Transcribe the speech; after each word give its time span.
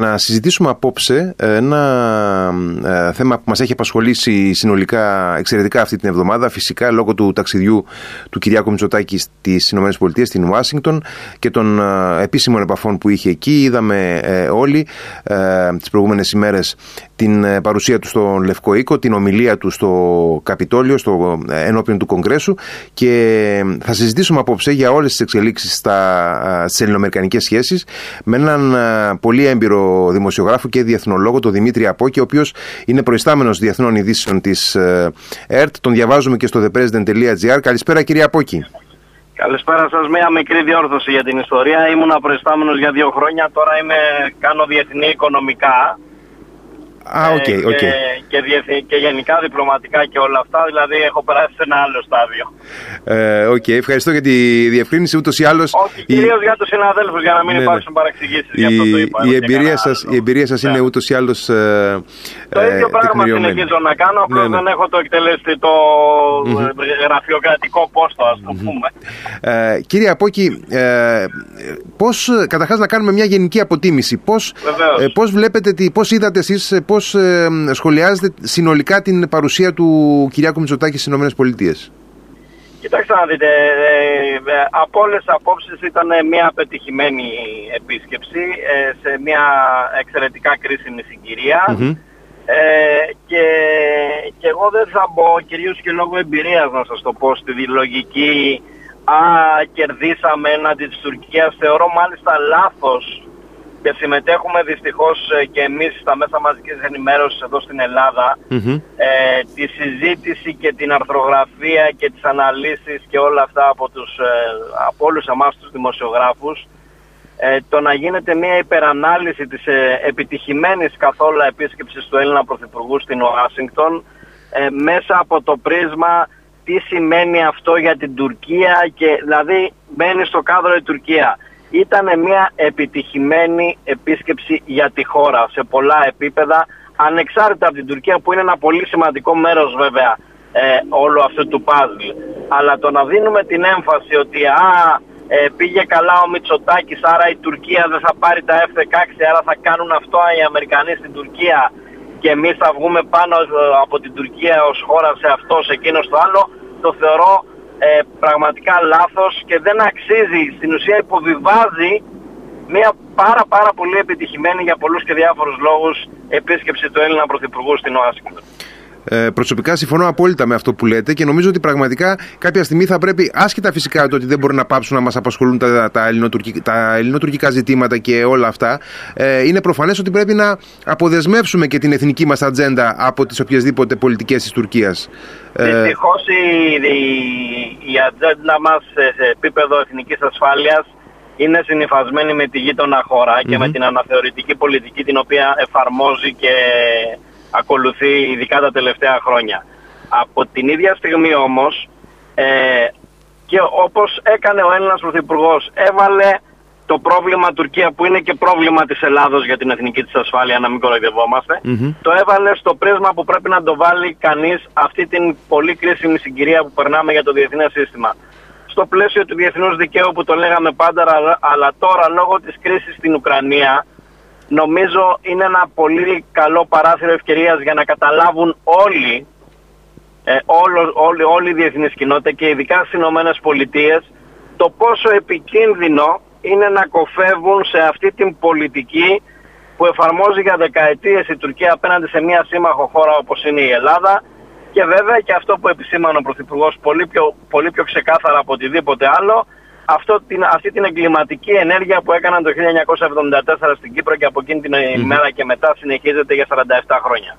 Να 0.00 0.18
συζητήσουμε 0.18 0.68
απόψε 0.68 1.34
ένα 1.36 2.54
ε, 2.84 3.12
θέμα 3.12 3.36
που 3.36 3.42
μας 3.46 3.60
έχει 3.60 3.72
απασχολήσει 3.72 4.52
συνολικά 4.52 5.36
εξαιρετικά 5.36 5.82
αυτή 5.82 5.96
την 5.96 6.08
εβδομάδα 6.08 6.48
φυσικά 6.48 6.90
λόγω 6.90 7.14
του 7.14 7.32
ταξιδιού 7.32 7.84
του 8.30 8.38
Κυριάκου 8.38 8.70
Μητσοτάκη 8.70 9.18
στις 9.18 9.70
ΗΠΑ 9.70 10.24
στην 10.24 10.44
Ουάσιγκτον 10.44 11.02
και 11.38 11.50
των 11.50 11.78
ε, 11.78 12.22
επίσημων 12.22 12.62
επαφών 12.62 12.98
που 12.98 13.08
είχε 13.08 13.30
εκεί. 13.30 13.62
Είδαμε 13.62 14.20
ε, 14.22 14.48
όλοι 14.48 14.86
τις 15.78 15.90
προηγούμενες 15.90 16.30
ημέρες 16.30 16.76
την 17.16 17.60
παρουσία 17.62 17.98
του 17.98 18.08
στο 18.08 18.38
Λευκό 18.44 18.74
Οίκο, 18.74 18.98
την 18.98 19.12
ομιλία 19.12 19.58
του 19.58 19.70
στο 19.70 20.40
Καπιτόλιο, 20.42 20.98
στο 20.98 21.42
ενώπιον 21.48 21.98
του 21.98 22.06
Κογκρέσου. 22.06 22.54
Και 22.94 23.64
θα 23.80 23.92
συζητήσουμε 23.92 24.38
απόψε 24.38 24.72
για 24.72 24.92
όλες 24.92 25.10
τις 25.10 25.20
εξελίξεις 25.20 25.74
στα, 25.74 26.64
στις 26.68 26.80
ελληνοαμερικανικές 26.80 27.44
σχέσεις 27.44 27.86
με 28.24 28.36
έναν 28.36 28.76
πολύ 29.20 29.46
έμπειρο 29.46 29.83
δημοσιογράφο 30.10 30.68
και 30.68 30.82
διεθνολόγο, 30.82 31.38
τον 31.38 31.52
Δημήτρη 31.52 31.86
Απόκη, 31.86 32.20
ο 32.20 32.22
οποίος 32.22 32.54
είναι 32.86 33.02
προϊστάμενος 33.02 33.58
διεθνών 33.58 33.94
ειδήσεων 33.94 34.40
της 34.40 34.74
ε, 34.74 35.12
ΕΡΤ. 35.46 35.74
Τον 35.80 35.92
διαβάζουμε 35.92 36.36
και 36.36 36.46
στο 36.46 36.60
thepresident.gr. 36.64 37.58
Καλησπέρα, 37.62 38.02
κύριε 38.02 38.22
Απόκη. 38.22 38.66
Καλησπέρα 39.34 39.88
σας. 39.90 40.08
Μία 40.08 40.30
μικρή 40.30 40.62
διόρθωση 40.62 41.10
για 41.10 41.24
την 41.24 41.38
ιστορία. 41.38 41.88
Ήμουν 41.88 42.12
προϊστάμενος 42.22 42.78
για 42.78 42.92
δύο 42.92 43.10
χρόνια. 43.10 43.50
Τώρα 43.52 43.78
είμαι, 43.82 43.94
κάνω 44.38 44.64
διεθνή 44.66 45.06
οικονομικά. 45.06 45.98
Α, 47.06 47.30
OK, 47.30 47.44
okay, 47.46 47.58
okay. 47.70 47.92
Και, 48.28 48.38
και, 48.66 48.80
και, 48.86 48.96
γενικά 48.96 49.38
διπλωματικά 49.42 50.06
και 50.06 50.18
όλα 50.18 50.38
αυτά, 50.44 50.64
δηλαδή 50.66 50.96
έχω 51.08 51.24
περάσει 51.24 51.52
σε 51.58 51.62
ένα 51.68 51.76
άλλο 51.76 52.02
στάδιο. 52.08 52.44
Ε, 53.04 53.46
OK, 53.46 53.64
okay, 53.66 53.72
ευχαριστώ 53.72 54.10
για 54.10 54.20
τη 54.20 54.68
διευκρίνηση. 54.68 55.16
Ούτως 55.16 55.38
ή 55.38 55.44
άλλως. 55.44 55.72
Όχι, 55.84 56.04
κυρίως 56.04 56.42
για 56.42 56.56
τους 56.58 56.68
συναδέλφους, 56.68 57.22
για 57.22 57.32
να 57.32 57.44
μην 57.44 57.56
ναι, 57.56 57.62
υπάρξουν 57.62 57.92
ναι. 57.92 57.98
παρεξηγήσεις. 57.98 58.52
Η, 58.52 58.64
αυτό 58.64 58.90
το 58.90 58.98
είπα, 58.98 59.18
η, 59.24 59.34
εμπειρία 59.34 59.76
σας, 59.76 60.06
η 60.10 60.16
εμπειρία 60.16 60.46
σας 60.46 60.62
είναι 60.62 60.80
ούτως 60.80 61.08
ή 61.08 61.14
άλλως. 61.14 61.48
Ε, 61.48 62.02
το 62.48 62.60
ε, 62.60 62.66
ίδιο 62.66 62.88
πράγμα 62.88 63.24
συνεχίζω 63.24 63.78
να 63.82 63.94
κάνω, 63.94 64.20
απλώς 64.22 64.42
ναι, 64.42 64.48
ναι. 64.48 64.56
δεν 64.56 64.66
έχω 64.66 64.88
το 64.88 64.98
εκτελέστη 64.98 65.58
το 65.58 65.72
mm-hmm. 66.46 66.70
γραφειοκρατικό 67.04 67.90
πόστο, 67.92 68.24
ας 68.24 68.40
το 68.44 68.50
mm-hmm. 68.52 68.64
πούμε. 68.64 68.88
Ε, 69.40 69.80
κύριε 69.80 70.10
Απόκη, 70.10 70.64
ε, 70.68 71.24
πώς 71.96 72.30
καταρχάς 72.48 72.78
να 72.78 72.86
κάνουμε 72.86 73.12
μια 73.12 73.24
γενική 73.24 73.60
αποτίμηση. 73.60 74.16
Πώς 74.16 74.54
ε, 75.00 75.06
πώς 75.14 75.30
βλέπετε, 75.30 75.74
πώς 75.92 76.10
είδατε 76.10 76.38
εσείς, 76.38 76.80
πώς 76.94 77.14
ε, 77.14 77.48
σχολιάζετε 77.72 78.28
συνολικά 78.54 79.02
την 79.02 79.28
παρουσία 79.28 79.70
του 79.74 79.88
Κυριάκου 80.32 80.60
Μητσοτάκη 80.60 80.98
στις 80.98 81.12
ΗΠΑ. 81.14 81.74
Κοιτάξτε 82.80 83.14
να 83.14 83.26
δείτε, 83.26 83.46
ε, 83.46 84.34
ε, 84.34 84.66
από 84.70 85.00
όλες 85.00 85.18
τις 85.24 85.34
απόψεις 85.38 85.78
ήταν 85.90 86.08
μια 86.32 86.52
πετυχημένη 86.54 87.28
επίσκεψη 87.78 88.42
ε, 88.72 88.92
σε 89.02 89.10
μια 89.26 89.44
εξαιρετικά 90.00 90.52
κρίσιμη 90.64 91.02
Ε, 92.46 92.56
και, 93.26 93.44
και 94.38 94.48
εγώ 94.48 94.66
δεν 94.76 94.86
θα 94.94 95.04
μπω, 95.12 95.40
κυρίως 95.50 95.80
και 95.82 95.90
λόγω 96.00 96.18
εμπειρίας 96.18 96.68
να 96.72 96.84
σας 96.84 97.02
το 97.02 97.12
πω, 97.12 97.34
στη 97.34 97.52
λογική 97.78 98.62
«Α, 99.04 99.20
κερδίσαμε 99.76 100.48
έναντι 100.58 100.86
της 100.86 100.98
Τουρκίας». 101.04 101.56
Θεωρώ 101.58 101.86
μάλιστα 101.98 102.32
λάθος 102.54 103.04
και 103.84 103.94
συμμετέχουμε 103.96 104.62
δυστυχώς 104.62 105.18
ε, 105.40 105.44
και 105.44 105.60
εμείς 105.60 105.92
στα 106.00 106.16
μέσα 106.16 106.40
μαζικής 106.40 106.78
ενημέρωσης 106.88 107.40
εδώ 107.40 107.60
στην 107.60 107.80
ελλαδα 107.80 108.38
ε, 108.96 109.40
τη 109.54 109.64
συζήτηση 109.78 110.54
και 110.54 110.72
την 110.72 110.92
αρθρογραφία 110.92 111.84
και 111.98 112.10
τις 112.10 112.24
αναλύσεις 112.24 113.00
και 113.10 113.18
όλα 113.18 113.42
αυτά 113.42 113.68
από, 113.68 113.88
τους, 113.90 114.10
ε, 114.18 114.30
από 114.88 115.06
όλους 115.06 115.26
εμάς 115.26 115.56
τους 115.56 115.70
δημοσιογράφους. 115.70 116.66
Ε, 117.36 117.58
το 117.68 117.80
να 117.80 117.94
γίνεται 117.94 118.34
μια 118.34 118.58
υπερανάλυση 118.58 119.46
της 119.46 119.66
ε, 119.66 120.00
επιτυχημένης 120.06 120.92
καθόλου 120.96 121.40
επίσκεψης 121.48 122.06
του 122.06 122.16
Έλληνα 122.16 122.44
Πρωθυπουργού 122.44 123.00
στην 123.00 123.22
Ουάσιγκτον 123.22 124.04
ε, 124.50 124.70
μέσα 124.70 125.18
από 125.18 125.42
το 125.42 125.56
πρίσμα 125.56 126.28
τι 126.64 126.78
σημαίνει 126.78 127.44
αυτό 127.44 127.76
για 127.76 127.96
την 127.96 128.14
Τουρκία 128.14 128.90
και 128.94 129.06
δηλαδή 129.22 129.72
μπαίνει 129.88 130.24
στο 130.24 130.42
κάδρο 130.42 130.74
η 130.74 130.82
Τουρκία 130.82 131.38
ήταν 131.70 132.20
μια 132.20 132.52
επιτυχημένη 132.54 133.78
επίσκεψη 133.84 134.62
για 134.66 134.90
τη 134.90 135.04
χώρα 135.04 135.46
σε 135.52 135.62
πολλά 135.62 136.04
επίπεδα 136.06 136.66
ανεξάρτητα 136.96 137.66
από 137.66 137.76
την 137.76 137.86
Τουρκία 137.86 138.18
που 138.18 138.32
είναι 138.32 138.40
ένα 138.40 138.56
πολύ 138.58 138.86
σημαντικό 138.86 139.34
μέρος 139.34 139.74
βέβαια 139.78 140.16
ε, 140.52 140.78
όλου 140.88 141.22
αυτού 141.22 141.48
του 141.48 141.62
παζλ. 141.62 142.04
Αλλά 142.48 142.78
το 142.78 142.90
να 142.90 143.04
δίνουμε 143.04 143.44
την 143.44 143.64
έμφαση 143.64 144.14
ότι 144.16 144.46
α, 144.46 145.00
ε, 145.28 145.48
πήγε 145.56 145.82
καλά 145.94 146.14
ο 146.24 146.28
Μητσοτάκης 146.28 147.00
άρα 147.02 147.28
η 147.28 147.36
Τουρκία 147.36 147.86
δεν 147.90 148.00
θα 148.00 148.12
πάρει 148.18 148.42
τα 148.42 148.54
F-16 148.66 149.10
άρα 149.30 149.42
θα 149.44 149.54
κάνουν 149.66 149.90
αυτό 150.00 150.18
οι 150.38 150.42
Αμερικανοί 150.42 150.94
στην 151.00 151.12
Τουρκία 151.12 151.72
και 152.20 152.30
εμείς 152.30 152.56
θα 152.62 152.72
βγούμε 152.76 153.00
πάνω 153.16 153.36
ε, 153.36 153.46
από 153.82 154.00
την 154.00 154.12
Τουρκία 154.14 154.64
ως 154.70 154.84
χώρα 154.86 155.10
σε 155.20 155.28
αυτό, 155.36 155.62
σε 155.62 155.72
εκείνο, 155.72 156.02
στο 156.02 156.16
άλλο 156.24 156.42
το 156.80 156.90
θεωρώ 157.00 157.44
ε, 157.86 158.00
πραγματικά 158.20 158.74
λάθος 158.82 159.42
και 159.46 159.58
δεν 159.66 159.80
αξίζει. 159.80 160.44
Στην 160.56 160.74
ουσία 160.74 160.96
υποβιβάζει 160.96 161.92
μια 162.68 162.92
πάρα 163.14 163.44
πάρα 163.48 163.72
πολύ 163.78 163.96
επιτυχημένη 163.98 164.62
για 164.62 164.76
πολλούς 164.76 165.04
και 165.04 165.14
διάφορους 165.14 165.56
λόγους 165.58 165.96
επίσκεψη 166.28 166.90
του 166.90 167.00
Έλληνα 167.00 167.26
Πρωθυπουργού 167.26 167.76
στην 167.76 167.96
Ουάσιγκτον. 167.96 168.42
Ε, 169.04 169.28
προσωπικά 169.34 169.76
συμφωνώ 169.76 170.08
απόλυτα 170.08 170.46
με 170.46 170.54
αυτό 170.54 170.74
που 170.74 170.86
λέτε 170.86 171.12
και 171.12 171.24
νομίζω 171.24 171.48
ότι 171.48 171.60
πραγματικά 171.60 172.18
κάποια 172.38 172.64
στιγμή 172.64 172.84
θα 172.84 172.98
πρέπει, 172.98 173.30
άσχετα 173.34 173.72
φυσικά 173.72 174.08
το 174.08 174.16
ότι 174.16 174.26
δεν 174.26 174.38
μπορούν 174.38 174.56
να 174.56 174.64
πάψουν 174.64 174.96
να 174.96 175.02
μας 175.02 175.16
απασχολούν 175.16 175.58
τα, 175.58 175.90
τα, 175.90 176.06
ελληνοτουρκικά, 176.06 176.62
τα 176.62 176.96
ελληνοτουρκικά 176.96 177.50
ζητήματα 177.50 177.98
και 177.98 178.24
όλα 178.24 178.48
αυτά, 178.48 178.80
ε, 179.14 179.46
είναι 179.46 179.60
προφανές 179.60 179.98
ότι 179.98 180.10
πρέπει 180.10 180.34
να 180.34 180.58
αποδεσμεύσουμε 180.84 181.66
και 181.66 181.78
την 181.78 181.92
εθνική 181.92 182.26
μας 182.26 182.42
ατζέντα 182.42 182.94
από 182.98 183.26
τις 183.26 183.40
οποιασδήποτε 183.40 183.96
πολιτικές 183.96 184.42
της 184.42 184.52
Τουρκίας. 184.52 185.08
Ε, 185.52 185.64
Δυστυχώς 185.64 186.22
η, 186.26 186.74
η, 186.74 187.92
η 187.92 187.98
ατζέντα 188.08 188.60
μας 188.60 188.82
σε 188.94 189.30
επίπεδο 189.32 189.80
εθνικής 189.80 190.22
ασφάλειας 190.22 190.86
είναι 191.36 191.60
συνειφασμένη 191.64 192.34
με 192.34 192.46
τη 192.46 192.58
γείτονα 192.58 193.04
και 193.48 193.58
με 193.58 193.68
την 193.68 193.84
αναθεωρητική 193.84 194.54
πολιτική 194.54 195.04
την 195.04 195.16
οποία 195.16 195.54
εφαρμόζει 195.58 196.34
και 196.34 196.54
ακολουθεί 197.58 198.30
ειδικά 198.32 198.60
τα 198.60 198.70
τελευταία 198.70 199.18
χρόνια. 199.20 199.66
Από 200.08 200.46
την 200.46 200.68
ίδια 200.68 200.94
στιγμή 200.94 201.34
όμως 201.34 201.88
ε, 202.34 202.44
και 203.46 203.58
όπως 203.84 204.20
έκανε 204.22 204.62
ο 204.62 204.72
Έλληνας 204.72 205.00
Πρωθυπουργός 205.00 205.70
έβαλε 205.74 206.30
το 206.86 206.98
πρόβλημα 206.98 207.52
Τουρκία 207.52 207.92
που 207.92 208.04
είναι 208.04 208.20
και 208.20 208.34
πρόβλημα 208.34 208.84
της 208.84 209.02
Ελλάδος 209.02 209.44
για 209.44 209.56
την 209.56 209.70
εθνική 209.70 210.02
της 210.02 210.14
ασφάλεια 210.14 210.58
να 210.58 210.68
μην 210.70 210.80
κοροϊδευομαστε 210.80 211.60
το 212.02 212.10
έβαλε 212.20 212.54
στο 212.54 212.74
πρίσμα 212.74 213.10
που 213.14 213.24
πρέπει 213.24 213.48
να 213.48 213.62
το 213.62 213.76
βάλει 213.76 214.14
κανείς 214.14 214.64
αυτή 214.72 215.06
την 215.06 215.36
πολύ 215.48 215.74
κρίσιμη 215.74 216.18
συγκυρία 216.18 216.62
που 216.62 216.70
περνάμε 216.70 217.12
για 217.12 217.22
το 217.22 217.32
διεθνές 217.32 217.72
σύστημα. 217.72 218.14
Στο 218.66 218.86
πλαίσιο 218.86 219.24
του 219.24 219.34
διεθνούς 219.34 219.76
δικαίου 219.76 220.12
που 220.14 220.24
το 220.24 220.34
λέγαμε 220.34 220.72
πάντα 220.72 221.04
αλλά 221.40 221.72
τώρα 221.78 222.08
λόγω 222.08 222.40
της 222.40 222.56
κρίσης 222.60 222.94
στην 222.94 223.14
Ουκρανία 223.14 223.86
νομίζω 224.48 225.18
είναι 225.22 225.44
ένα 225.44 225.68
πολύ 225.74 226.24
καλό 226.32 226.66
παράθυρο 226.66 227.12
ευκαιρίας 227.12 227.60
για 227.60 227.74
να 227.74 227.84
καταλάβουν 227.84 228.56
όλοι, 228.64 229.26
ε, 230.24 230.36
όλο, 230.44 230.92
όλη, 230.94 231.22
όλη 231.22 231.50
η 231.50 231.54
διεθνής 231.54 231.94
κοινότητα 231.94 232.32
και 232.32 232.48
ειδικά 232.48 232.76
στις 232.76 232.92
Ηνωμένες 232.92 233.38
Πολιτείες 233.42 234.10
το 234.56 234.70
πόσο 234.78 235.10
επικίνδυνο 235.14 236.20
είναι 236.40 236.68
να 236.68 236.86
κοφεύουν 236.86 237.64
σε 237.64 237.78
αυτή 237.78 238.12
την 238.12 238.38
πολιτική 238.38 239.22
που 239.76 239.86
εφαρμόζει 239.86 240.40
για 240.40 240.56
δεκαετίες 240.56 241.28
η 241.28 241.36
Τουρκία 241.36 241.72
απέναντι 241.72 242.06
σε 242.06 242.20
μια 242.20 242.44
σύμμαχο 242.48 242.90
χώρα 242.92 243.16
όπως 243.16 243.44
είναι 243.44 243.60
η 243.60 243.70
Ελλάδα. 243.70 244.22
Και 244.72 244.84
βέβαια 244.84 245.18
και 245.24 245.32
αυτό 245.32 245.58
που 245.60 245.68
επισήμανε 245.68 246.18
ο 246.18 246.20
Πρωθυπουργός 246.20 246.76
πολύ 246.82 247.06
πιο, 247.06 247.34
πολύ 247.50 247.70
πιο 247.70 247.84
ξεκάθαρα 247.84 248.38
από 248.38 248.52
οτιδήποτε 248.52 249.06
άλλο 249.18 249.46
αυτό, 249.84 250.22
την, 250.26 250.44
αυτή 250.44 250.70
την 250.70 250.84
εγκληματική 250.84 251.50
ενέργεια 251.50 252.00
που 252.04 252.12
έκαναν 252.12 252.42
το 252.42 252.50
1974 253.70 253.74
στην 253.76 253.94
Κύπρο 253.94 254.16
και 254.16 254.24
από 254.24 254.40
εκείνη 254.42 254.60
την 254.60 254.72
ημέρα 254.96 255.30
και 255.30 255.44
μετά 255.44 255.74
συνεχίζεται 255.78 256.34
για 256.34 256.46
47 256.48 256.54
χρόνια. 257.04 257.36